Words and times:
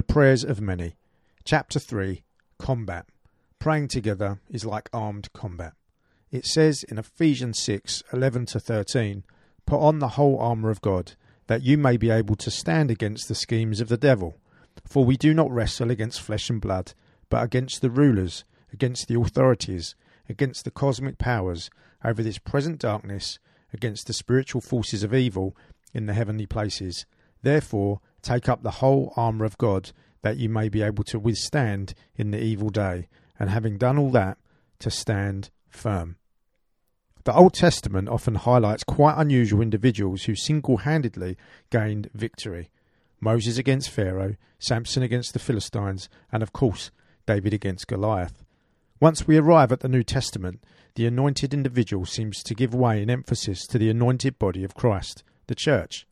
The 0.00 0.14
Prayers 0.14 0.44
of 0.44 0.62
Many. 0.62 0.94
Chapter 1.44 1.78
3 1.78 2.22
Combat. 2.58 3.04
Praying 3.58 3.88
together 3.88 4.40
is 4.48 4.64
like 4.64 4.88
armed 4.94 5.30
combat. 5.34 5.74
It 6.30 6.46
says 6.46 6.84
in 6.84 6.96
Ephesians 6.96 7.58
6 7.58 8.02
11 8.10 8.46
to 8.46 8.60
13, 8.60 9.24
Put 9.66 9.78
on 9.78 9.98
the 9.98 10.16
whole 10.16 10.38
armour 10.38 10.70
of 10.70 10.80
God, 10.80 11.12
that 11.48 11.60
you 11.60 11.76
may 11.76 11.98
be 11.98 12.08
able 12.08 12.34
to 12.36 12.50
stand 12.50 12.90
against 12.90 13.28
the 13.28 13.34
schemes 13.34 13.82
of 13.82 13.88
the 13.88 13.98
devil. 13.98 14.38
For 14.86 15.04
we 15.04 15.18
do 15.18 15.34
not 15.34 15.50
wrestle 15.50 15.90
against 15.90 16.22
flesh 16.22 16.48
and 16.48 16.62
blood, 16.62 16.94
but 17.28 17.44
against 17.44 17.82
the 17.82 17.90
rulers, 17.90 18.44
against 18.72 19.06
the 19.06 19.20
authorities, 19.20 19.96
against 20.30 20.64
the 20.64 20.70
cosmic 20.70 21.18
powers, 21.18 21.68
over 22.02 22.22
this 22.22 22.38
present 22.38 22.78
darkness, 22.78 23.38
against 23.74 24.06
the 24.06 24.14
spiritual 24.14 24.62
forces 24.62 25.02
of 25.02 25.12
evil 25.12 25.54
in 25.92 26.06
the 26.06 26.14
heavenly 26.14 26.46
places. 26.46 27.04
Therefore, 27.42 28.00
take 28.22 28.48
up 28.48 28.62
the 28.62 28.70
whole 28.70 29.12
armour 29.16 29.44
of 29.44 29.58
God, 29.58 29.92
that 30.22 30.36
you 30.36 30.48
may 30.48 30.68
be 30.68 30.82
able 30.82 31.04
to 31.04 31.18
withstand 31.18 31.94
in 32.16 32.30
the 32.30 32.42
evil 32.42 32.70
day, 32.70 33.08
and 33.38 33.50
having 33.50 33.78
done 33.78 33.98
all 33.98 34.10
that, 34.10 34.38
to 34.80 34.90
stand 34.90 35.50
firm. 35.68 36.16
The 37.24 37.34
Old 37.34 37.52
Testament 37.52 38.08
often 38.08 38.34
highlights 38.34 38.82
quite 38.82 39.14
unusual 39.18 39.60
individuals 39.60 40.24
who 40.24 40.34
single 40.34 40.78
handedly 40.78 41.36
gained 41.70 42.10
victory. 42.14 42.70
Moses 43.20 43.58
against 43.58 43.90
Pharaoh, 43.90 44.36
Samson 44.58 45.02
against 45.02 45.34
the 45.34 45.38
Philistines, 45.38 46.08
and 46.32 46.42
of 46.42 46.52
course, 46.52 46.90
David 47.26 47.52
against 47.52 47.88
Goliath. 47.88 48.42
Once 49.00 49.26
we 49.26 49.36
arrive 49.36 49.70
at 49.70 49.80
the 49.80 49.88
New 49.88 50.02
Testament, 50.02 50.64
the 50.94 51.06
anointed 51.06 51.54
individual 51.54 52.06
seems 52.06 52.42
to 52.42 52.54
give 52.54 52.74
way 52.74 53.02
in 53.02 53.10
emphasis 53.10 53.66
to 53.66 53.78
the 53.78 53.90
anointed 53.90 54.38
body 54.38 54.64
of 54.64 54.74
Christ, 54.74 55.22
the 55.46 55.54
Church. 55.54 56.06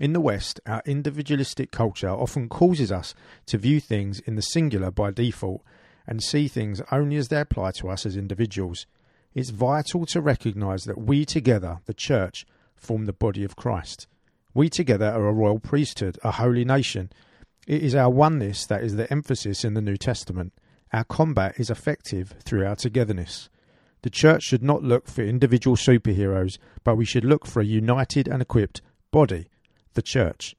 In 0.00 0.14
the 0.14 0.20
West, 0.20 0.60
our 0.64 0.82
individualistic 0.86 1.70
culture 1.70 2.08
often 2.08 2.48
causes 2.48 2.90
us 2.90 3.14
to 3.44 3.58
view 3.58 3.80
things 3.80 4.18
in 4.20 4.34
the 4.34 4.40
singular 4.40 4.90
by 4.90 5.10
default 5.10 5.62
and 6.06 6.22
see 6.22 6.48
things 6.48 6.80
only 6.90 7.16
as 7.16 7.28
they 7.28 7.38
apply 7.38 7.72
to 7.72 7.90
us 7.90 8.06
as 8.06 8.16
individuals. 8.16 8.86
It's 9.34 9.50
vital 9.50 10.06
to 10.06 10.22
recognise 10.22 10.84
that 10.84 10.96
we 10.96 11.26
together, 11.26 11.80
the 11.84 11.92
Church, 11.92 12.46
form 12.76 13.04
the 13.04 13.12
body 13.12 13.44
of 13.44 13.56
Christ. 13.56 14.06
We 14.54 14.70
together 14.70 15.10
are 15.10 15.28
a 15.28 15.34
royal 15.34 15.60
priesthood, 15.60 16.18
a 16.24 16.30
holy 16.30 16.64
nation. 16.64 17.12
It 17.66 17.82
is 17.82 17.94
our 17.94 18.08
oneness 18.08 18.64
that 18.66 18.82
is 18.82 18.96
the 18.96 19.12
emphasis 19.12 19.66
in 19.66 19.74
the 19.74 19.82
New 19.82 19.98
Testament. 19.98 20.54
Our 20.94 21.04
combat 21.04 21.56
is 21.60 21.68
effective 21.68 22.34
through 22.42 22.64
our 22.64 22.74
togetherness. 22.74 23.50
The 24.00 24.08
Church 24.08 24.44
should 24.44 24.62
not 24.62 24.82
look 24.82 25.08
for 25.08 25.20
individual 25.20 25.76
superheroes, 25.76 26.56
but 26.84 26.96
we 26.96 27.04
should 27.04 27.26
look 27.26 27.46
for 27.46 27.60
a 27.60 27.66
united 27.66 28.28
and 28.28 28.40
equipped 28.40 28.80
body, 29.10 29.49
the 29.94 30.02
Church. 30.02 30.56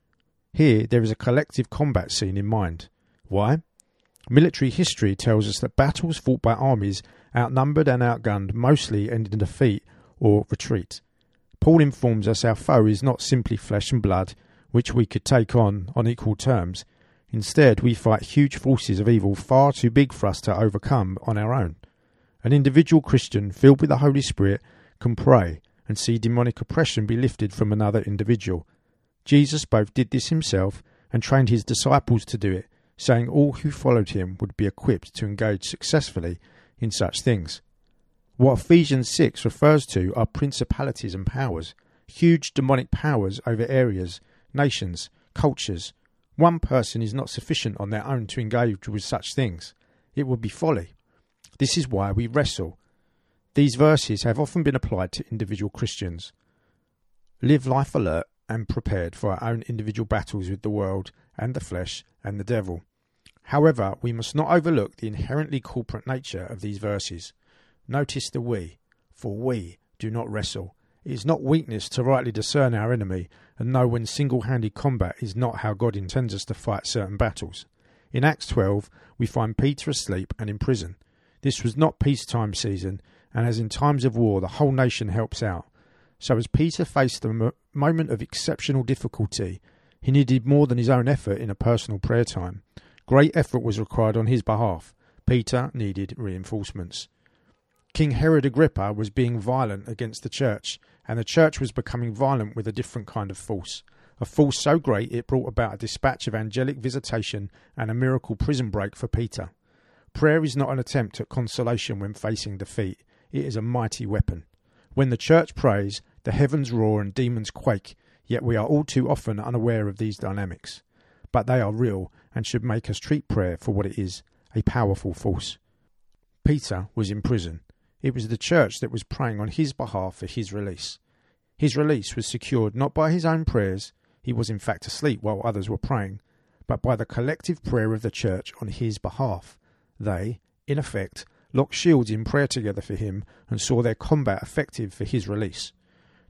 Here 0.53 0.85
there 0.85 1.01
is 1.01 1.11
a 1.11 1.15
collective 1.15 1.69
combat 1.69 2.11
scene 2.11 2.37
in 2.37 2.45
mind. 2.45 2.89
Why? 3.27 3.61
Military 4.29 4.69
history 4.69 5.15
tells 5.15 5.47
us 5.47 5.59
that 5.59 5.75
battles 5.75 6.17
fought 6.17 6.41
by 6.41 6.53
armies 6.53 7.01
outnumbered 7.35 7.87
and 7.87 8.03
outgunned 8.03 8.53
mostly 8.53 9.11
end 9.11 9.29
in 9.31 9.39
defeat 9.39 9.83
or 10.19 10.45
retreat. 10.49 11.01
Paul 11.59 11.81
informs 11.81 12.27
us 12.27 12.43
our 12.43 12.55
foe 12.55 12.85
is 12.85 13.03
not 13.03 13.21
simply 13.21 13.55
flesh 13.55 13.91
and 13.91 14.01
blood, 14.01 14.33
which 14.71 14.93
we 14.93 15.05
could 15.05 15.25
take 15.25 15.55
on 15.55 15.89
on 15.95 16.07
equal 16.07 16.35
terms. 16.35 16.85
Instead, 17.29 17.79
we 17.79 17.93
fight 17.93 18.23
huge 18.23 18.57
forces 18.57 18.99
of 18.99 19.07
evil 19.07 19.35
far 19.35 19.71
too 19.71 19.89
big 19.89 20.11
for 20.11 20.27
us 20.27 20.41
to 20.41 20.57
overcome 20.57 21.17
on 21.23 21.37
our 21.37 21.53
own. 21.53 21.75
An 22.43 22.51
individual 22.51 23.01
Christian 23.01 23.51
filled 23.51 23.79
with 23.79 23.89
the 23.89 23.97
Holy 23.97 24.21
Spirit 24.21 24.61
can 24.99 25.15
pray 25.15 25.61
and 25.87 25.97
see 25.97 26.17
demonic 26.17 26.59
oppression 26.59 27.05
be 27.05 27.15
lifted 27.15 27.53
from 27.53 27.71
another 27.71 28.01
individual. 28.01 28.67
Jesus 29.25 29.65
both 29.65 29.93
did 29.93 30.11
this 30.11 30.29
himself 30.29 30.81
and 31.13 31.21
trained 31.21 31.49
his 31.49 31.63
disciples 31.63 32.25
to 32.25 32.37
do 32.37 32.51
it, 32.51 32.65
saying 32.97 33.27
all 33.27 33.53
who 33.53 33.71
followed 33.71 34.11
him 34.11 34.37
would 34.39 34.55
be 34.57 34.67
equipped 34.67 35.13
to 35.15 35.25
engage 35.25 35.65
successfully 35.65 36.39
in 36.79 36.91
such 36.91 37.21
things. 37.21 37.61
What 38.37 38.59
Ephesians 38.59 39.09
6 39.09 39.45
refers 39.45 39.85
to 39.87 40.13
are 40.15 40.25
principalities 40.25 41.13
and 41.13 41.25
powers, 41.25 41.75
huge 42.07 42.53
demonic 42.53 42.89
powers 42.91 43.39
over 43.45 43.65
areas, 43.67 44.19
nations, 44.53 45.09
cultures. 45.33 45.93
One 46.35 46.59
person 46.59 47.01
is 47.01 47.13
not 47.13 47.29
sufficient 47.29 47.79
on 47.79 47.89
their 47.89 48.05
own 48.05 48.25
to 48.27 48.41
engage 48.41 48.87
with 48.87 49.03
such 49.03 49.35
things. 49.35 49.73
It 50.15 50.27
would 50.27 50.41
be 50.41 50.49
folly. 50.49 50.95
This 51.59 51.77
is 51.77 51.87
why 51.87 52.11
we 52.11 52.27
wrestle. 52.27 52.79
These 53.53 53.75
verses 53.75 54.23
have 54.23 54.39
often 54.39 54.63
been 54.63 54.75
applied 54.75 55.11
to 55.13 55.25
individual 55.29 55.69
Christians. 55.69 56.31
Live 57.41 57.67
life 57.67 57.93
alert 57.93 58.25
and 58.51 58.67
prepared 58.67 59.15
for 59.15 59.31
our 59.31 59.49
own 59.49 59.63
individual 59.69 60.05
battles 60.05 60.49
with 60.49 60.61
the 60.61 60.69
world 60.69 61.11
and 61.37 61.53
the 61.53 61.61
flesh 61.61 62.03
and 62.21 62.37
the 62.37 62.43
devil. 62.43 62.81
However, 63.43 63.95
we 64.01 64.11
must 64.11 64.35
not 64.35 64.51
overlook 64.51 64.97
the 64.97 65.07
inherently 65.07 65.61
corporate 65.61 66.05
nature 66.05 66.45
of 66.45 66.59
these 66.59 66.77
verses. 66.77 67.31
Notice 67.87 68.29
the 68.29 68.41
we, 68.41 68.77
for 69.13 69.37
we 69.37 69.77
do 69.99 70.11
not 70.11 70.29
wrestle. 70.29 70.75
It 71.05 71.13
is 71.13 71.25
not 71.25 71.41
weakness 71.41 71.87
to 71.89 72.03
rightly 72.03 72.33
discern 72.33 72.73
our 72.73 72.91
enemy 72.91 73.29
and 73.57 73.71
know 73.71 73.87
when 73.87 74.05
single 74.05 74.41
handed 74.41 74.73
combat 74.73 75.15
is 75.21 75.33
not 75.33 75.59
how 75.59 75.73
God 75.73 75.95
intends 75.95 76.35
us 76.35 76.43
to 76.45 76.53
fight 76.53 76.85
certain 76.85 77.15
battles. 77.15 77.65
In 78.11 78.25
Acts 78.25 78.47
12, 78.47 78.89
we 79.17 79.27
find 79.27 79.57
Peter 79.57 79.89
asleep 79.89 80.33
and 80.37 80.49
in 80.49 80.59
prison. 80.59 80.97
This 81.41 81.63
was 81.63 81.77
not 81.77 81.99
peacetime 81.99 82.53
season, 82.53 82.99
and 83.33 83.47
as 83.47 83.59
in 83.59 83.69
times 83.69 84.03
of 84.03 84.17
war, 84.17 84.41
the 84.41 84.47
whole 84.47 84.73
nation 84.73 85.07
helps 85.07 85.41
out. 85.41 85.67
So, 86.21 86.37
as 86.37 86.45
Peter 86.45 86.85
faced 86.85 87.25
a 87.25 87.51
moment 87.73 88.11
of 88.11 88.21
exceptional 88.21 88.83
difficulty, 88.83 89.59
he 89.99 90.11
needed 90.11 90.45
more 90.45 90.67
than 90.67 90.77
his 90.77 90.87
own 90.87 91.07
effort 91.07 91.39
in 91.39 91.49
a 91.49 91.55
personal 91.55 91.97
prayer 91.97 92.23
time. 92.23 92.61
Great 93.07 93.35
effort 93.35 93.63
was 93.63 93.79
required 93.79 94.15
on 94.15 94.27
his 94.27 94.43
behalf. 94.43 94.93
Peter 95.25 95.71
needed 95.73 96.13
reinforcements. 96.17 97.07
King 97.95 98.11
Herod 98.11 98.45
Agrippa 98.45 98.93
was 98.93 99.09
being 99.09 99.39
violent 99.39 99.87
against 99.87 100.21
the 100.21 100.29
church, 100.29 100.79
and 101.07 101.17
the 101.17 101.23
church 101.23 101.59
was 101.59 101.71
becoming 101.71 102.13
violent 102.13 102.55
with 102.55 102.67
a 102.67 102.71
different 102.71 103.07
kind 103.07 103.31
of 103.31 103.37
force. 103.37 103.81
A 104.19 104.25
force 104.25 104.61
so 104.61 104.77
great 104.77 105.11
it 105.11 105.25
brought 105.25 105.49
about 105.49 105.73
a 105.73 105.77
dispatch 105.77 106.27
of 106.27 106.35
angelic 106.35 106.77
visitation 106.77 107.49
and 107.75 107.89
a 107.89 107.95
miracle 107.95 108.35
prison 108.35 108.69
break 108.69 108.95
for 108.95 109.07
Peter. 109.07 109.49
Prayer 110.13 110.43
is 110.43 110.55
not 110.55 110.69
an 110.69 110.77
attempt 110.77 111.19
at 111.19 111.29
consolation 111.29 111.97
when 111.97 112.13
facing 112.13 112.59
defeat, 112.59 112.99
it 113.31 113.43
is 113.43 113.55
a 113.55 113.61
mighty 113.63 114.05
weapon. 114.05 114.45
When 114.93 115.09
the 115.09 115.17
church 115.17 115.55
prays, 115.55 116.01
the 116.23 116.31
heavens 116.31 116.71
roar 116.71 117.01
and 117.01 117.13
demons 117.13 117.51
quake, 117.51 117.95
yet 118.25 118.43
we 118.43 118.55
are 118.55 118.65
all 118.65 118.83
too 118.83 119.09
often 119.09 119.39
unaware 119.39 119.87
of 119.87 119.97
these 119.97 120.17
dynamics. 120.17 120.83
But 121.31 121.47
they 121.47 121.61
are 121.61 121.71
real 121.71 122.11
and 122.35 122.45
should 122.45 122.63
make 122.63 122.89
us 122.89 122.99
treat 122.99 123.27
prayer 123.27 123.57
for 123.57 123.71
what 123.71 123.85
it 123.85 123.97
is 123.97 124.23
a 124.55 124.61
powerful 124.63 125.13
force. 125.13 125.57
Peter 126.43 126.87
was 126.95 127.11
in 127.11 127.21
prison. 127.21 127.61
It 128.01 128.13
was 128.13 128.27
the 128.27 128.37
church 128.37 128.79
that 128.79 128.91
was 128.91 129.03
praying 129.03 129.39
on 129.39 129.47
his 129.47 129.73
behalf 129.73 130.15
for 130.15 130.25
his 130.25 130.51
release. 130.51 130.99
His 131.57 131.77
release 131.77 132.15
was 132.15 132.25
secured 132.25 132.75
not 132.75 132.93
by 132.93 133.11
his 133.11 133.25
own 133.25 133.45
prayers, 133.45 133.93
he 134.21 134.33
was 134.33 134.49
in 134.49 134.59
fact 134.59 134.87
asleep 134.87 135.21
while 135.21 135.41
others 135.43 135.69
were 135.69 135.77
praying, 135.77 136.19
but 136.67 136.81
by 136.81 136.95
the 136.95 137.05
collective 137.05 137.63
prayer 137.63 137.93
of 137.93 138.01
the 138.01 138.11
church 138.11 138.51
on 138.61 138.67
his 138.67 138.97
behalf. 138.97 139.57
They, 139.99 140.39
in 140.67 140.79
effect, 140.79 141.25
locked 141.53 141.75
shields 141.75 142.09
in 142.09 142.23
prayer 142.23 142.47
together 142.47 142.81
for 142.81 142.95
him 142.95 143.23
and 143.49 143.61
saw 143.61 143.81
their 143.81 143.95
combat 143.95 144.41
effective 144.41 144.93
for 144.93 145.03
his 145.03 145.27
release. 145.27 145.71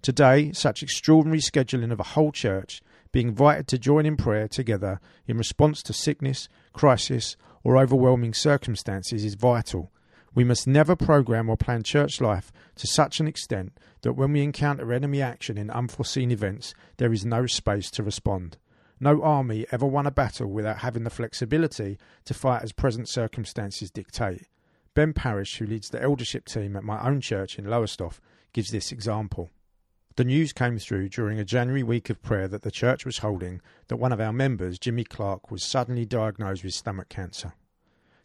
Today, 0.02 0.52
such 0.52 0.82
extraordinary 0.82 1.42
scheduling 1.42 1.92
of 1.92 2.00
a 2.00 2.04
whole 2.04 2.32
church 2.32 2.82
being 3.12 3.28
invited 3.28 3.68
to 3.68 3.78
join 3.78 4.08
in 4.08 4.18
prayer 4.18 4.48
together 4.48 5.00
in 5.28 5.38
response 5.38 5.84
to 5.84 5.94
sickness, 5.94 6.50
crisis, 6.74 7.38
or 7.64 7.78
overwhelming 7.78 8.34
circumstances 8.34 9.24
is 9.24 9.36
vital. 9.36 9.92
We 10.34 10.44
must 10.44 10.66
never 10.66 10.96
program 10.96 11.50
or 11.50 11.58
plan 11.58 11.84
church 11.84 12.20
life 12.20 12.52
to 12.78 12.88
such 12.88 13.20
an 13.20 13.28
extent 13.28 13.78
that 14.02 14.14
when 14.14 14.34
we 14.34 14.42
encounter 14.42 14.92
enemy 14.92 15.22
action 15.22 15.56
in 15.56 15.70
unforeseen 15.70 16.32
events, 16.32 16.74
there 16.98 17.14
is 17.14 17.24
no 17.24 17.46
space 17.46 17.92
to 17.92 18.04
respond. 18.04 18.58
No 19.00 19.22
army 19.22 19.68
ever 19.72 19.86
won 19.86 20.08
a 20.08 20.12
battle 20.12 20.48
without 20.48 20.80
having 20.80 21.04
the 21.04 21.10
flexibility 21.12 22.00
to 22.26 22.34
fight 22.34 22.64
as 22.64 22.72
present 22.72 23.08
circumstances 23.08 23.92
dictate. 23.92 24.48
Ben 24.96 25.14
Parish, 25.14 25.58
who 25.58 25.68
leads 25.68 25.90
the 25.90 26.02
eldership 26.02 26.46
team 26.46 26.76
at 26.76 26.84
my 26.84 27.06
own 27.06 27.22
church 27.22 27.60
in 27.60 27.66
Lowestoft, 27.66 28.20
gives 28.52 28.72
this 28.72 28.92
example. 28.92 29.52
The 30.18 30.26
news 30.26 30.52
came 30.52 30.78
through 30.78 31.08
during 31.10 31.40
a 31.40 31.46
January 31.46 31.84
week 31.84 32.10
of 32.10 32.22
prayer 32.22 32.50
that 32.50 32.64
the 32.64 32.72
church 32.72 33.06
was 33.06 33.20
holding 33.20 33.62
that 33.88 33.96
one 33.96 34.12
of 34.12 34.20
our 34.20 34.34
members, 34.34 34.78
Jimmy 34.78 35.06
Clark, 35.06 35.50
was 35.50 35.64
suddenly 35.64 36.06
diagnosed 36.06 36.66
with 36.66 36.74
stomach 36.74 37.08
cancer. 37.08 37.54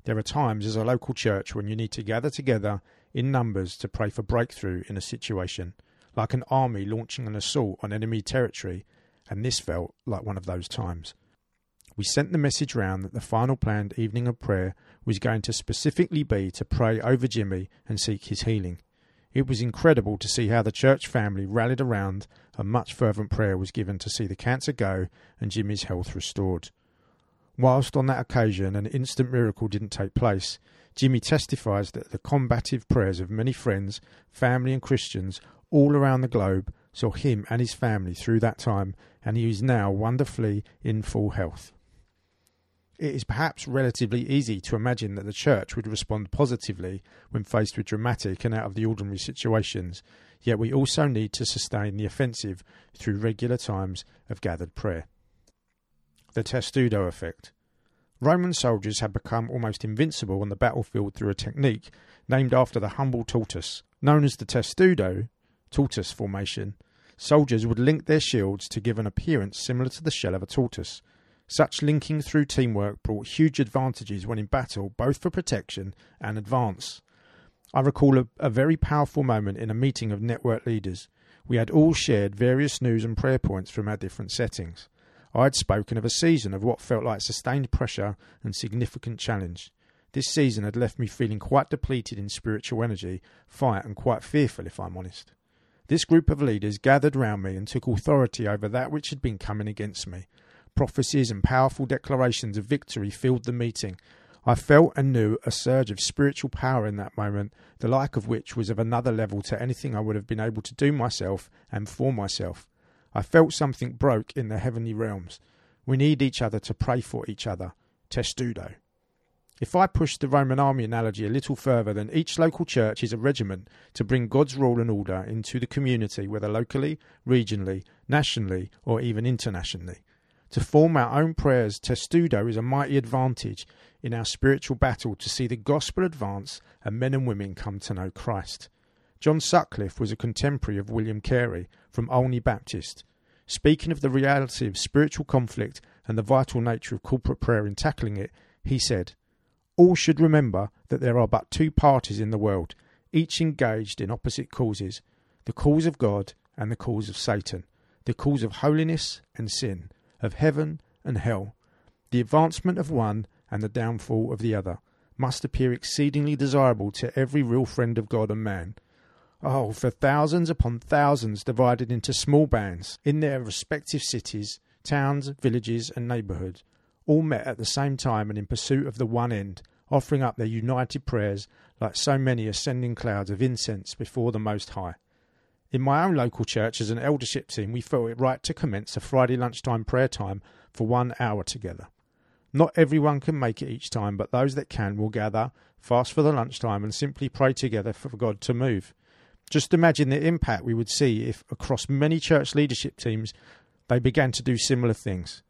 There 0.03 0.19
are 0.19 0.23
times 0.23 0.67
as 0.67 0.75
a 0.75 0.85
local 0.85 1.15
church 1.15 1.55
when 1.55 1.69
you 1.69 1.77
need 1.77 1.93
to 1.93 2.03
gather 2.03 2.29
together 2.29 2.83
in 3.15 3.31
numbers 3.31 3.77
to 3.79 3.89
pray 3.89 4.11
for 4.11 4.23
breakthrough 4.23 4.83
in 4.89 4.97
a 4.97 5.01
situation, 5.01 5.75
like 6.17 6.35
an 6.35 6.43
army 6.49 6.85
launching 6.85 7.29
an 7.29 7.37
assault 7.37 7.79
on 7.83 7.93
enemy 7.93 8.21
territory, 8.21 8.85
and 9.31 9.45
this 9.45 9.61
felt 9.61 9.95
like 10.07 10.25
one 10.25 10.37
of 10.37 10.47
those 10.47 10.67
times. 10.67 11.15
We 11.97 12.05
sent 12.05 12.33
the 12.33 12.39
message 12.39 12.75
round 12.75 13.05
that 13.05 13.15
the 13.15 13.21
final 13.21 13.57
planned 13.57 13.95
evening 13.97 14.27
of 14.27 14.41
prayer 14.41 14.75
was 15.05 15.21
going 15.21 15.43
to 15.43 15.53
specifically 15.53 16.25
be 16.25 16.51
to 16.51 16.65
pray 16.65 17.01
over 17.01 17.29
Jimmy 17.29 17.71
and 17.89 18.01
seek 18.01 18.25
his 18.27 18.43
healing. 18.43 18.81
It 19.37 19.47
was 19.47 19.61
incredible 19.61 20.17
to 20.17 20.29
see 20.29 20.49
how 20.49 20.63
the 20.63 20.73
church 20.73 21.07
family 21.07 21.45
rallied 21.45 21.83
around, 21.83 22.27
and 22.57 22.71
much 22.71 22.95
fervent 22.95 23.29
prayer 23.29 23.59
was 23.59 23.71
given 23.71 23.99
to 23.99 24.09
see 24.09 24.27
the 24.27 24.35
cancer 24.35 24.73
go 24.73 25.09
and 25.39 25.51
Jimmy's 25.51 25.83
health 25.83 26.15
restored. 26.15 26.71
Whilst 27.59 27.99
on 27.99 28.07
that 28.07 28.19
occasion 28.19 28.75
an 28.75 28.87
instant 28.87 29.31
miracle 29.31 29.69
didn't 29.69 29.91
take 29.91 30.15
place, 30.15 30.59
Jimmy 30.95 31.21
testifies 31.21 31.91
that 31.91 32.13
the 32.13 32.19
combative 32.19 32.89
prayers 32.89 33.21
of 33.21 33.29
many 33.29 33.53
friends, 33.53 34.01
family, 34.31 34.73
and 34.73 34.81
Christians 34.81 35.43
all 35.71 35.95
around 35.95 36.23
the 36.23 36.29
globe 36.29 36.73
saw 36.95 37.11
him 37.11 37.45
and 37.51 37.61
his 37.61 37.75
family 37.75 38.15
through 38.15 38.41
that 38.41 38.57
time, 38.57 38.95
and 39.23 39.37
he 39.37 39.51
is 39.51 39.63
now 39.63 39.91
wonderfully 39.91 40.65
in 40.83 41.03
full 41.03 41.33
health. 41.33 41.75
It 42.99 43.15
is 43.15 43.25
perhaps 43.25 43.69
relatively 43.69 44.27
easy 44.27 44.59
to 44.63 44.77
imagine 44.77 45.17
that 45.17 45.27
the 45.27 45.33
church 45.33 45.77
would 45.77 45.87
respond 45.87 46.31
positively 46.31 47.03
when 47.31 47.45
faced 47.45 47.77
with 47.77 47.87
dramatic 47.87 48.45
and 48.45 48.55
out 48.55 48.65
of 48.65 48.75
the 48.75 48.87
ordinary 48.87 49.19
situations, 49.19 50.03
yet 50.41 50.59
we 50.59 50.73
also 50.73 51.07
need 51.07 51.35
to 51.35 51.45
sustain 51.45 51.97
the 51.97 52.07
offensive 52.07 52.65
through 52.97 53.19
regular 53.19 53.59
times 53.59 54.07
of 54.31 54.41
gathered 54.41 54.75
prayer. 54.75 55.07
The 56.33 56.43
testudo 56.43 57.03
effect. 57.03 57.53
Roman 58.19 58.55
soldiers 58.55 59.01
had 59.01 59.13
become 59.13 59.51
almost 59.51 59.85
invincible 59.85 60.41
on 60.41 60.49
the 60.49 60.57
battlefield 60.57 61.13
through 61.13 61.29
a 61.29 61.35
technique 61.35 61.91
named 62.29 62.55
after 62.55 62.81
the 62.81 62.91
humble 62.91 63.25
tortoise. 63.25 63.83
Known 64.01 64.25
as 64.25 64.37
the 64.37 64.47
testudo, 64.47 65.29
tortoise 65.71 66.13
formation, 66.13 66.77
soldiers 67.19 67.67
would 67.67 67.79
link 67.79 68.07
their 68.07 68.21
shields 68.21 68.69
to 68.71 68.81
give 68.81 68.99
an 68.99 69.07
appearance 69.07 69.59
similar 69.59 69.91
to 69.91 70.03
the 70.03 70.11
shell 70.11 70.35
of 70.35 70.43
a 70.43 70.47
tortoise. 70.47 71.03
Such 71.49 71.83
linking 71.83 72.23
through 72.23 72.47
teamwork 72.47 73.03
brought 73.03 73.29
huge 73.29 73.61
advantages 73.61 74.27
when 74.27 74.39
in 74.39 74.47
battle, 74.47 74.91
both 74.97 75.19
for 75.19 75.31
protection 75.31 75.95
and 76.21 76.37
advance. 76.37 77.03
I 77.73 77.81
recall 77.81 78.19
a, 78.19 78.27
a, 78.39 78.51
very 78.51 78.77
powerful 78.77 79.23
moment 79.23 79.59
in 79.59 79.71
a 79.71 79.75
meeting 79.75 80.11
of 80.11 80.23
network 80.23 80.67
leaders. 80.67 81.09
We 81.47 81.57
had 81.57 81.71
all 81.71 81.93
shared 81.93 82.35
various 82.35 82.83
news 82.83 83.05
and 83.05 83.17
prayer 83.17 83.39
points 83.39 83.71
from 83.71 83.87
our 83.87 83.97
different 83.97 84.33
settings. 84.33 84.89
I 85.35 85.45
had 85.45 85.55
spoken 85.55 85.99
of 85.99 86.05
a 86.05 86.11
season 86.11 86.55
of 86.55 86.65
what 86.65 86.81
felt 86.81 87.05
like 87.05 87.21
sustained 87.21 87.71
pressure 87.71 88.17
and 88.43 88.55
significant 88.55 89.21
challenge. 89.21 89.71
This 90.13 90.27
season 90.27 90.65
had 90.65 90.77
left 90.77 90.99
me 90.99 91.07
feeling 91.07 91.39
quite 91.39 91.69
depleted 91.69 92.19
in 92.19 92.29
spiritual 92.29 92.83
energy, 92.83 93.21
fight, 93.47 93.85
and 93.85 93.95
quite 93.95 94.25
fearful, 94.25 94.67
if 94.67 94.81
I'm 94.81 94.97
honest. 94.97 95.33
This 95.89 96.05
group 96.05 96.31
of 96.31 96.43
leaders 96.43 96.79
gathered 96.79 97.15
round 97.15 97.43
me 97.43 97.55
and 97.55 97.69
took 97.69 97.87
authority 97.87 98.49
over 98.49 98.69
that 98.69 98.91
which 98.91 99.11
had 99.11 99.21
been 99.21 99.39
coming 99.39 99.69
against 99.69 100.07
me. 100.07 100.27
Prophecies 100.77 101.31
and 101.31 101.43
powerful 101.43 101.87
declarations 101.87 102.59
of 102.59 102.67
victory 102.67 103.09
filled 103.09 103.45
the 103.45 103.53
meeting. 103.53 103.97
I 104.45 104.55
felt 104.55 104.93
and 104.95 105.11
knew 105.11 105.39
a 105.47 105.51
surge 105.51 105.91
of 105.91 105.99
spiritual 105.99 106.51
power 106.51 106.87
in 106.87 106.97
that 106.97 107.17
moment, 107.17 107.55
the 107.79 107.89
like 107.89 108.15
of 108.15 108.29
which 108.29 108.57
was 108.57 108.69
of 108.69 108.79
another 108.79 109.11
level 109.11 109.41
to 109.43 109.61
anything 109.61 109.97
I 109.97 110.01
would 110.01 110.17
have 110.17 110.27
been 110.27 110.39
able 110.39 110.61
to 110.61 110.75
do 110.75 110.93
myself 110.93 111.51
and 111.73 111.89
for 111.89 112.13
myself. 112.13 112.69
I 113.15 113.23
felt 113.23 113.55
something 113.55 113.95
broke 113.95 114.33
in 114.37 114.49
the 114.49 114.59
heavenly 114.59 114.93
realms. 114.93 115.41
We 115.87 115.97
need 115.97 116.21
each 116.21 116.43
other 116.43 116.61
to 116.61 116.75
pray 116.75 117.01
for 117.01 117.25
each 117.27 117.47
other. 117.47 117.73
Testudo. 118.11 118.75
If 119.59 119.75
I 119.75 119.87
push 119.87 120.19
the 120.19 120.29
Roman 120.29 120.61
army 120.61 120.85
analogy 120.85 121.25
a 121.25 121.31
little 121.31 121.57
further, 121.57 121.95
then 121.95 122.11
each 122.13 122.39
local 122.39 122.67
church 122.67 123.03
is 123.03 123.15
a 123.15 123.17
regiment 123.17 123.69
to 123.95 124.05
bring 124.05 124.29
God's 124.29 124.57
rule 124.57 124.79
and 124.79 124.91
order 124.91 125.25
into 125.27 125.59
the 125.59 125.67
community, 125.67 126.29
whether 126.29 126.49
locally, 126.49 126.99
regionally, 127.27 127.83
nationally, 128.07 128.71
or 128.85 129.01
even 129.01 129.25
internationally. 129.25 130.01
To 130.51 130.61
form 130.61 130.97
our 130.97 131.21
own 131.21 131.35
prayers, 131.35 131.79
testudo 131.79 132.47
is 132.47 132.57
a 132.57 132.63
mighty 132.63 132.97
advantage 132.97 133.67
in 134.03 134.15
our 134.15 134.25
spiritual 134.25 134.77
battle 134.77 135.15
to 135.17 135.29
see 135.29 135.47
the 135.47 135.57
gospel 135.57 136.05
advance 136.05 136.61
and 136.85 136.99
men 136.99 137.15
and 137.15 137.27
women 137.27 137.55
come 137.55 137.81
to 137.81 137.95
know 137.95 138.11
Christ. 138.11 138.69
John 139.19 139.41
Sutcliff 139.41 139.99
was 139.99 140.13
a 140.13 140.17
contemporary 140.17 140.79
of 140.79 140.91
William 140.91 141.21
Carey 141.21 141.69
from 141.91 142.09
Olney 142.11 142.39
Baptist. 142.39 143.03
Speaking 143.47 143.91
of 143.91 144.01
the 144.01 144.11
reality 144.11 144.67
of 144.67 144.79
spiritual 144.79 145.25
conflict 145.25 145.81
and 146.07 146.17
the 146.17 146.23
vital 146.23 146.61
nature 146.61 146.95
of 146.95 147.03
corporate 147.03 147.41
prayer 147.41 147.67
in 147.67 147.75
tackling 147.75 148.17
it, 148.17 148.31
he 148.63 148.79
said, 148.79 149.15
All 149.77 149.95
should 149.95 150.21
remember 150.21 150.71
that 150.89 151.01
there 151.01 151.19
are 151.19 151.29
but 151.29 151.51
two 151.51 151.71
parties 151.71 152.21
in 152.21 152.31
the 152.31 152.39
world, 152.39 152.75
each 153.13 153.41
engaged 153.41 154.01
in 154.01 154.11
opposite 154.11 154.51
causes 154.51 155.01
the 155.45 155.53
cause 155.53 155.87
of 155.87 155.99
God 155.99 156.35
and 156.57 156.71
the 156.71 156.77
cause 156.77 157.09
of 157.09 157.17
Satan, 157.17 157.65
the 158.05 158.15
cause 158.15 158.43
of 158.43 158.57
holiness 158.57 159.23
and 159.37 159.51
sin, 159.51 159.91
of 160.21 160.35
heaven 160.35 160.81
and 161.05 161.19
hell. 161.19 161.55
The 162.11 162.21
advancement 162.21 162.79
of 162.79 162.91
one 162.91 163.27
and 163.51 163.63
the 163.63 163.69
downfall 163.69 164.33
of 164.33 164.41
the 164.41 164.55
other 164.55 164.79
must 165.19 165.45
appear 165.45 165.73
exceedingly 165.73 166.37
desirable 166.37 166.91
to 166.93 167.17
every 167.19 167.43
real 167.43 167.65
friend 167.65 167.99
of 167.99 168.09
God 168.09 168.31
and 168.31 168.43
man. 168.43 168.75
Oh, 169.43 169.73
for 169.73 169.91
thousands 169.91 170.51
upon 170.51 170.79
thousands 170.81 171.45
divided 171.45 171.93
into 171.93 172.13
small 172.13 172.47
bands 172.47 172.99
in 173.05 173.21
their 173.21 173.41
respective 173.41 174.03
cities, 174.03 174.61
towns, 174.83 175.29
villages, 175.41 175.91
and 175.95 176.09
neighbourhoods, 176.09 176.65
all 177.07 177.23
met 177.23 177.47
at 177.47 177.59
the 177.59 177.65
same 177.65 177.97
time 177.97 178.31
and 178.31 178.39
in 178.39 178.47
pursuit 178.47 178.87
of 178.87 178.99
the 178.99 179.07
one 179.07 179.33
end, 179.33 179.63
offering 179.91 180.23
up 180.23 180.37
their 180.37 180.47
united 180.47 181.07
prayers 181.07 181.47
like 181.81 181.97
so 181.97 182.19
many 182.19 182.49
ascending 182.49 182.95
clouds 182.95 183.31
of 183.31 183.43
incense 183.43 183.95
before 183.95 184.33
the 184.33 184.41
Most 184.41 184.71
High. 184.71 184.95
In 185.73 185.83
my 185.83 186.05
own 186.05 186.15
local 186.15 186.45
church, 186.45 186.81
as 186.81 186.91
an 186.91 186.99
eldership 186.99 187.49
team, 187.49 187.73
we 187.73 187.81
felt 187.81 188.11
it 188.11 188.21
right 188.21 188.43
to 188.45 188.55
commence 188.55 188.97
a 188.97 189.01
Friday 189.01 189.37
lunchtime 189.37 189.85
prayer 189.85 190.09
time 190.09 190.43
for 190.73 190.87
one 190.87 191.15
hour 191.19 191.43
together. 191.43 191.89
Not 192.53 192.73
everyone 192.77 193.21
can 193.21 193.39
make 193.39 193.61
it 193.61 193.69
each 193.69 193.91
time, 193.91 194.17
but 194.17 194.31
those 194.31 194.55
that 194.55 194.69
can 194.69 194.97
will 194.97 195.09
gather, 195.09 195.53
fast 195.79 196.13
for 196.13 196.23
the 196.23 196.33
lunchtime, 196.33 196.85
and 196.85 196.95
simply 196.95 197.29
pray 197.29 197.53
together 197.53 197.93
for 197.93 198.09
God 198.17 198.41
to 198.43 198.55
move. 198.55 198.95
Just 199.51 199.75
imagine 199.75 200.09
the 200.09 200.27
impact 200.27 200.65
we 200.65 200.75
would 200.75 200.89
see 200.89 201.25
if, 201.25 201.45
across 201.51 201.89
many 201.89 202.19
church 202.19 202.55
leadership 202.55 202.97
teams, 202.97 203.35
they 203.89 203.99
began 203.99 204.33
to 204.33 204.43
do 204.43 204.57
similar 204.57 204.95
things. 204.95 205.43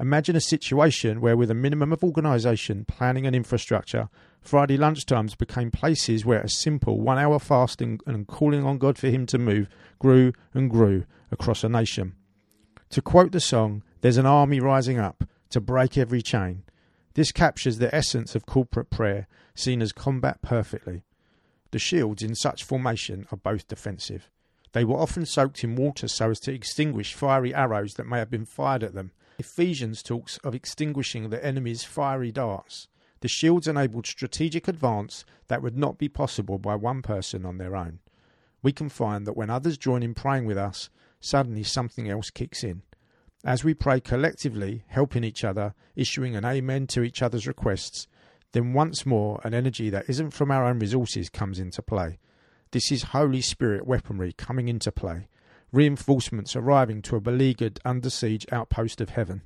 Imagine 0.00 0.36
a 0.36 0.40
situation 0.40 1.20
where, 1.20 1.36
with 1.36 1.50
a 1.50 1.54
minimum 1.54 1.92
of 1.92 2.04
organisation, 2.04 2.84
planning, 2.84 3.26
and 3.26 3.34
infrastructure, 3.34 4.08
Friday 4.40 4.78
lunchtimes 4.78 5.36
became 5.36 5.70
places 5.70 6.24
where 6.24 6.40
a 6.40 6.48
simple 6.48 7.00
one 7.00 7.18
hour 7.18 7.38
fasting 7.38 8.00
and 8.06 8.26
calling 8.26 8.64
on 8.64 8.78
God 8.78 8.96
for 8.96 9.08
Him 9.08 9.26
to 9.26 9.38
move 9.38 9.68
grew 9.98 10.32
and 10.54 10.70
grew 10.70 11.04
across 11.30 11.64
a 11.64 11.68
nation. 11.68 12.14
To 12.90 13.02
quote 13.02 13.32
the 13.32 13.40
song, 13.40 13.82
There's 14.00 14.16
an 14.16 14.26
army 14.26 14.60
rising 14.60 14.98
up 14.98 15.24
to 15.50 15.60
break 15.60 15.98
every 15.98 16.22
chain. 16.22 16.62
This 17.14 17.32
captures 17.32 17.78
the 17.78 17.94
essence 17.94 18.34
of 18.34 18.46
corporate 18.46 18.90
prayer, 18.90 19.26
seen 19.54 19.82
as 19.82 19.92
combat 19.92 20.40
perfectly. 20.40 21.02
The 21.70 21.78
shields 21.78 22.22
in 22.22 22.34
such 22.34 22.64
formation 22.64 23.26
are 23.30 23.36
both 23.36 23.68
defensive. 23.68 24.30
They 24.72 24.84
were 24.84 24.96
often 24.96 25.26
soaked 25.26 25.64
in 25.64 25.76
water 25.76 26.08
so 26.08 26.30
as 26.30 26.40
to 26.40 26.52
extinguish 26.52 27.14
fiery 27.14 27.54
arrows 27.54 27.94
that 27.94 28.06
may 28.06 28.18
have 28.18 28.30
been 28.30 28.46
fired 28.46 28.82
at 28.82 28.94
them. 28.94 29.12
Ephesians 29.38 30.02
talks 30.02 30.38
of 30.38 30.54
extinguishing 30.54 31.28
the 31.28 31.44
enemy's 31.44 31.84
fiery 31.84 32.32
darts. 32.32 32.88
The 33.20 33.28
shields 33.28 33.66
enabled 33.66 34.06
strategic 34.06 34.68
advance 34.68 35.24
that 35.48 35.62
would 35.62 35.76
not 35.76 35.98
be 35.98 36.08
possible 36.08 36.58
by 36.58 36.76
one 36.76 37.02
person 37.02 37.44
on 37.44 37.58
their 37.58 37.74
own. 37.74 37.98
We 38.62 38.72
can 38.72 38.88
find 38.88 39.26
that 39.26 39.36
when 39.36 39.50
others 39.50 39.78
join 39.78 40.02
in 40.02 40.14
praying 40.14 40.46
with 40.46 40.58
us, 40.58 40.90
suddenly 41.20 41.62
something 41.62 42.08
else 42.08 42.30
kicks 42.30 42.62
in. 42.62 42.82
As 43.44 43.64
we 43.64 43.74
pray 43.74 44.00
collectively, 44.00 44.84
helping 44.88 45.24
each 45.24 45.44
other, 45.44 45.74
issuing 45.94 46.34
an 46.34 46.44
amen 46.44 46.86
to 46.88 47.02
each 47.02 47.22
other's 47.22 47.46
requests, 47.46 48.06
then 48.52 48.72
once 48.72 49.06
more 49.06 49.40
an 49.44 49.54
energy 49.54 49.90
that 49.90 50.08
isn't 50.08 50.30
from 50.30 50.50
our 50.50 50.64
own 50.64 50.78
resources 50.78 51.28
comes 51.28 51.58
into 51.58 51.82
play. 51.82 52.18
This 52.70 52.90
is 52.90 53.04
Holy 53.04 53.40
Spirit 53.40 53.86
weaponry 53.86 54.32
coming 54.32 54.68
into 54.68 54.90
play, 54.90 55.28
reinforcements 55.72 56.56
arriving 56.56 57.02
to 57.02 57.16
a 57.16 57.20
beleaguered, 57.20 57.78
under 57.84 58.10
siege 58.10 58.46
outpost 58.50 59.00
of 59.00 59.10
heaven. 59.10 59.42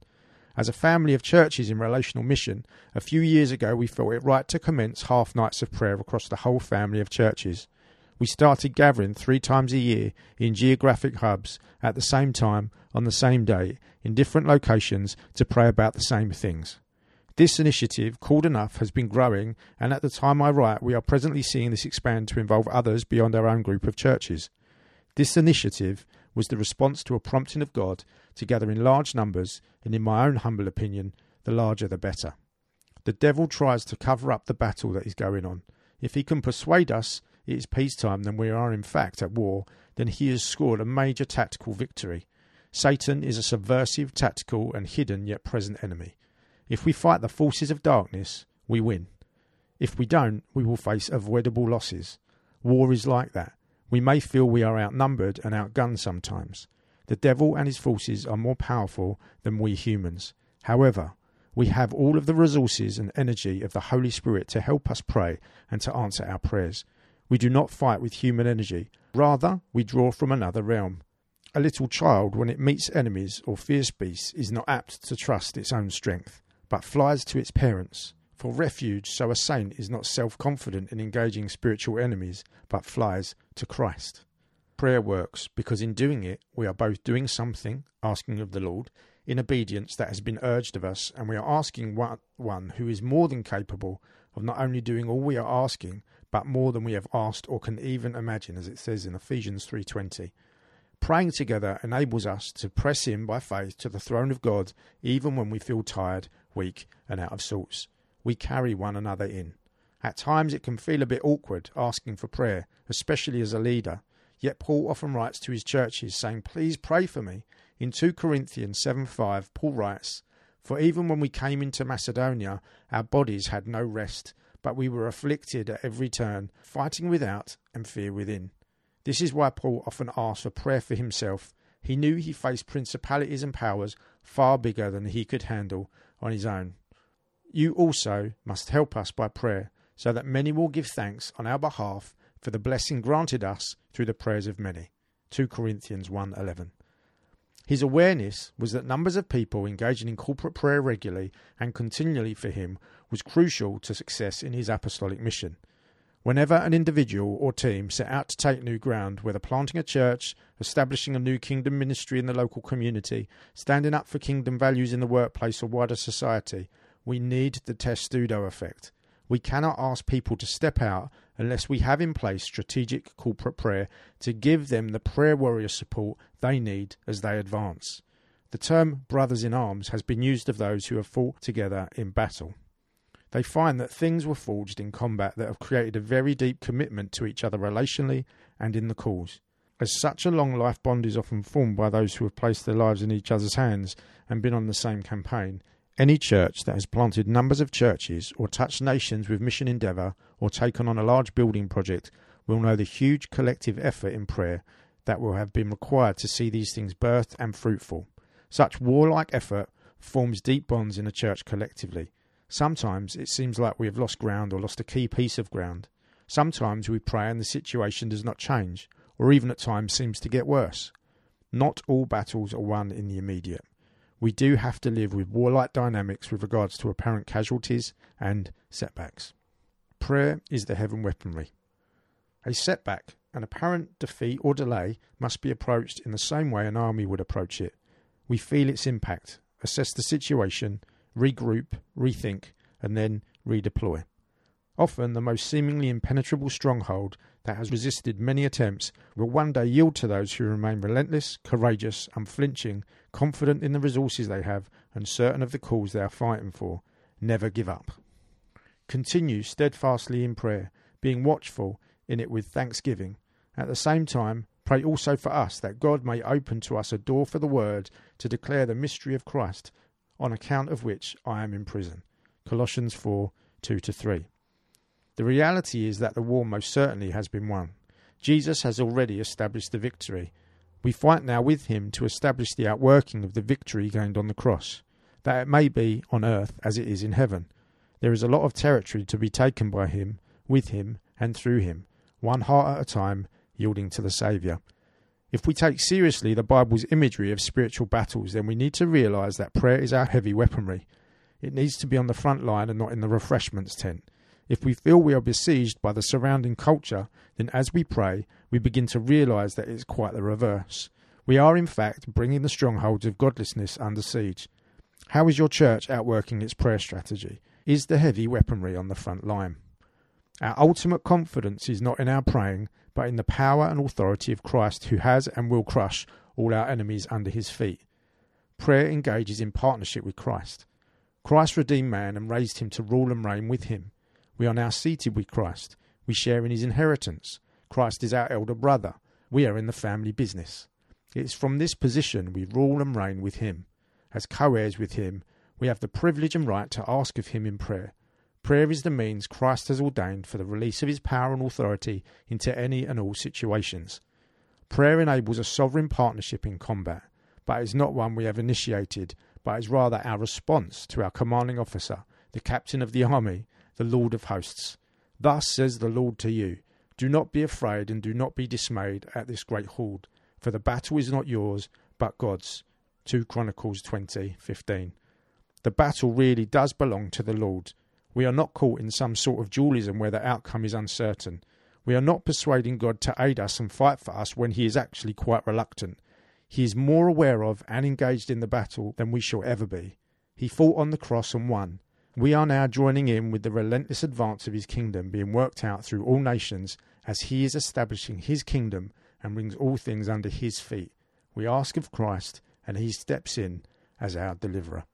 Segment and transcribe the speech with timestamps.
[0.57, 4.25] As a family of churches in relational mission, a few years ago we felt it
[4.25, 7.69] right to commence half nights of prayer across the whole family of churches.
[8.19, 13.05] We started gathering three times a year in geographic hubs at the same time on
[13.05, 16.79] the same day in different locations to pray about the same things.
[17.37, 21.01] This initiative, called Enough, has been growing, and at the time I write, we are
[21.01, 24.51] presently seeing this expand to involve others beyond our own group of churches.
[25.17, 28.05] This initiative was the response to a prompting of God
[28.37, 32.35] to gather in large numbers, and in my own humble opinion, the larger the better.
[33.05, 35.63] The devil tries to cover up the battle that is going on.
[36.01, 39.65] If he can persuade us it is peacetime, then we are in fact at war,
[39.97, 42.27] then he has scored a major tactical victory.
[42.71, 46.15] Satan is a subversive, tactical, and hidden yet present enemy.
[46.69, 49.09] If we fight the forces of darkness, we win.
[49.79, 52.19] If we don't, we will face avoidable losses.
[52.63, 53.55] War is like that.
[53.93, 56.67] We may feel we are outnumbered and outgunned sometimes.
[57.09, 60.33] The devil and his forces are more powerful than we humans.
[60.63, 61.13] However,
[61.55, 65.03] We have all of the resources and energy of the Holy Spirit to help us
[65.03, 65.39] pray
[65.71, 66.87] and to answer our prayers.
[67.29, 71.03] We do not fight with human energy, rather, we draw from another realm.
[71.55, 75.59] A little child, when it meets enemies or fierce beasts, is not apt to trust
[75.59, 80.05] its own strength, but flies to its parents for refuge, so a saint is not
[80.05, 84.25] self confident in engaging spiritual enemies, but flies to Christ.
[84.77, 88.91] Prayer works because in doing it, we are both doing something, asking of the Lord,
[89.27, 92.89] in obedience that has been urged of us, and we are asking one, one who
[92.89, 94.03] is more than capable
[94.35, 97.61] of not only doing all we are asking, but more than we have asked or
[97.61, 100.33] can even imagine, as it says in Ephesians 3:20.
[100.99, 105.37] Praying together enables us to press in by faith to the throne of God, even
[105.37, 107.87] when we feel tired, weak, and out of sorts
[108.25, 109.55] we carry one another in.
[110.03, 114.03] At times it can feel a bit awkward asking for prayer, especially as a leader.
[114.39, 117.45] Yet Paul often writes to his churches saying, Please pray for me.
[117.79, 120.23] In 2 Corinthians 7 5, Paul writes,
[120.65, 122.61] For even when we came into Macedonia,
[122.91, 127.87] our bodies had no rest, but we were afflicted at every turn, fighting without and
[127.87, 128.51] fear within.
[129.05, 131.55] This is why Paul often asked for prayer for himself.
[131.81, 136.47] He knew he faced principalities and powers far bigger than he could handle on his
[136.47, 136.75] own.
[137.55, 141.59] You also must help us by prayer, so that many will give thanks on our
[141.59, 144.91] behalf for the blessing granted us through the prayers of many.
[145.31, 146.71] 2 Corinthians 1:11.
[147.67, 151.31] His awareness was that numbers of people engaging in corporate prayer regularly
[151.61, 152.79] and continually for him
[153.11, 155.59] was crucial to success in his apostolic mission.
[156.23, 160.35] Whenever an individual or team set out to take new ground, whether planting a church,
[160.59, 165.01] establishing a new kingdom ministry in the local community, standing up for kingdom values in
[165.01, 166.71] the workplace or wider society,
[167.05, 168.93] we need the testudo effect.
[169.29, 173.89] We cannot ask people to step out unless we have in place strategic corporate prayer
[174.21, 178.03] to give them the prayer warrior support they need as they advance.
[178.51, 182.11] The term brothers in arms has been used of those who have fought together in
[182.11, 182.55] battle.
[183.31, 187.13] They find that things were forged in combat that have created a very deep commitment
[187.13, 188.27] to each other relationally
[188.61, 189.41] and in the cause.
[189.81, 192.75] As such a long life bond is often formed by those who have placed their
[192.75, 193.97] lives in each other's hands
[194.29, 195.63] and been on the same campaign,
[195.99, 200.49] any church that has planted numbers of churches or touched nations with mission endeavour or
[200.49, 202.11] taken on a large building project
[202.47, 204.65] will know the huge collective effort in prayer
[205.05, 208.07] that will have been required to see these things birthed and fruitful.
[208.49, 209.69] Such warlike effort
[209.99, 212.11] forms deep bonds in a church collectively.
[212.49, 215.89] Sometimes it seems like we have lost ground or lost a key piece of ground.
[216.27, 220.29] Sometimes we pray and the situation does not change, or even at times seems to
[220.29, 220.91] get worse.
[221.53, 223.65] Not all battles are won in the immediate
[224.23, 229.33] we do have to live with warlike dynamics with regards to apparent casualties and setbacks.
[229.99, 231.51] Prayer is the heaven weaponry.
[232.47, 236.77] A setback, an apparent defeat or delay, must be approached in the same way an
[236.77, 237.75] army would approach it.
[238.29, 240.83] We feel its impact, assess the situation,
[241.19, 244.05] regroup, rethink, and then redeploy.
[244.83, 249.95] Often, the most seemingly impenetrable stronghold that has resisted many attempts will one day yield
[249.95, 255.41] to those who remain relentless, courageous, unflinching, confident in the resources they have, and certain
[255.41, 256.83] of the cause they are fighting for.
[257.21, 257.93] Never give up.
[258.89, 263.17] Continue steadfastly in prayer, being watchful in it with thanksgiving.
[263.57, 266.99] At the same time, pray also for us that God may open to us a
[266.99, 269.71] door for the word to declare the mystery of Christ,
[270.19, 272.03] on account of which I am in prison.
[272.45, 274.27] Colossians 4 2 3.
[275.17, 277.73] The reality is that the war most certainly has been won.
[278.21, 280.33] Jesus has already established the victory.
[280.83, 284.35] We fight now with him to establish the outworking of the victory gained on the
[284.35, 284.83] cross,
[285.25, 287.47] that it may be on earth as it is in heaven.
[288.01, 291.59] There is a lot of territory to be taken by him, with him, and through
[291.59, 291.87] him,
[292.21, 294.61] one heart at a time, yielding to the Saviour.
[295.31, 299.37] If we take seriously the Bible's imagery of spiritual battles, then we need to realise
[299.37, 300.87] that prayer is our heavy weaponry.
[301.41, 304.05] It needs to be on the front line and not in the refreshments tent.
[304.53, 308.59] If we feel we are besieged by the surrounding culture, then as we pray, we
[308.59, 310.91] begin to realize that it's quite the reverse.
[311.25, 314.51] We are, in fact, bringing the strongholds of godlessness under siege.
[315.09, 317.41] How is your church outworking its prayer strategy?
[317.65, 319.57] Is the heavy weaponry on the front line?
[320.43, 324.43] Our ultimate confidence is not in our praying, but in the power and authority of
[324.43, 326.07] Christ, who has and will crush
[326.37, 327.81] all our enemies under his feet.
[328.59, 330.67] Prayer engages in partnership with Christ.
[331.25, 333.93] Christ redeemed man and raised him to rule and reign with him.
[334.43, 335.77] We are now seated with Christ.
[336.05, 337.39] We share in his inheritance.
[337.69, 338.95] Christ is our elder brother.
[339.31, 340.67] We are in the family business.
[341.15, 343.67] It is from this position we rule and reign with him.
[344.13, 345.23] As co heirs with him,
[345.61, 347.95] we have the privilege and right to ask of him in prayer.
[348.43, 352.03] Prayer is the means Christ has ordained for the release of his power and authority
[352.27, 354.01] into any and all situations.
[354.69, 357.03] Prayer enables a sovereign partnership in combat,
[357.47, 361.13] but it is not one we have initiated, but is rather our response to our
[361.13, 364.77] commanding officer, the captain of the army, the Lord of hosts.
[365.19, 366.59] Thus says the Lord to you
[366.97, 370.59] Do not be afraid and do not be dismayed at this great horde, for the
[370.59, 372.65] battle is not yours, but God's.
[373.05, 374.93] 2 Chronicles 20:15.
[375.63, 377.73] The battle really does belong to the Lord.
[378.15, 381.43] We are not caught in some sort of dualism where the outcome is uncertain.
[381.85, 384.77] We are not persuading God to aid us and fight for us when he is
[384.77, 385.99] actually quite reluctant.
[386.47, 389.97] He is more aware of and engaged in the battle than we shall ever be.
[390.37, 391.81] He fought on the cross and won.
[392.15, 395.83] We are now joining in with the relentless advance of his kingdom being worked out
[395.83, 396.77] through all nations
[397.07, 398.93] as he is establishing his kingdom
[399.23, 400.93] and brings all things under his feet.
[401.35, 403.63] We ask of Christ, and he steps in
[403.99, 404.85] as our deliverer.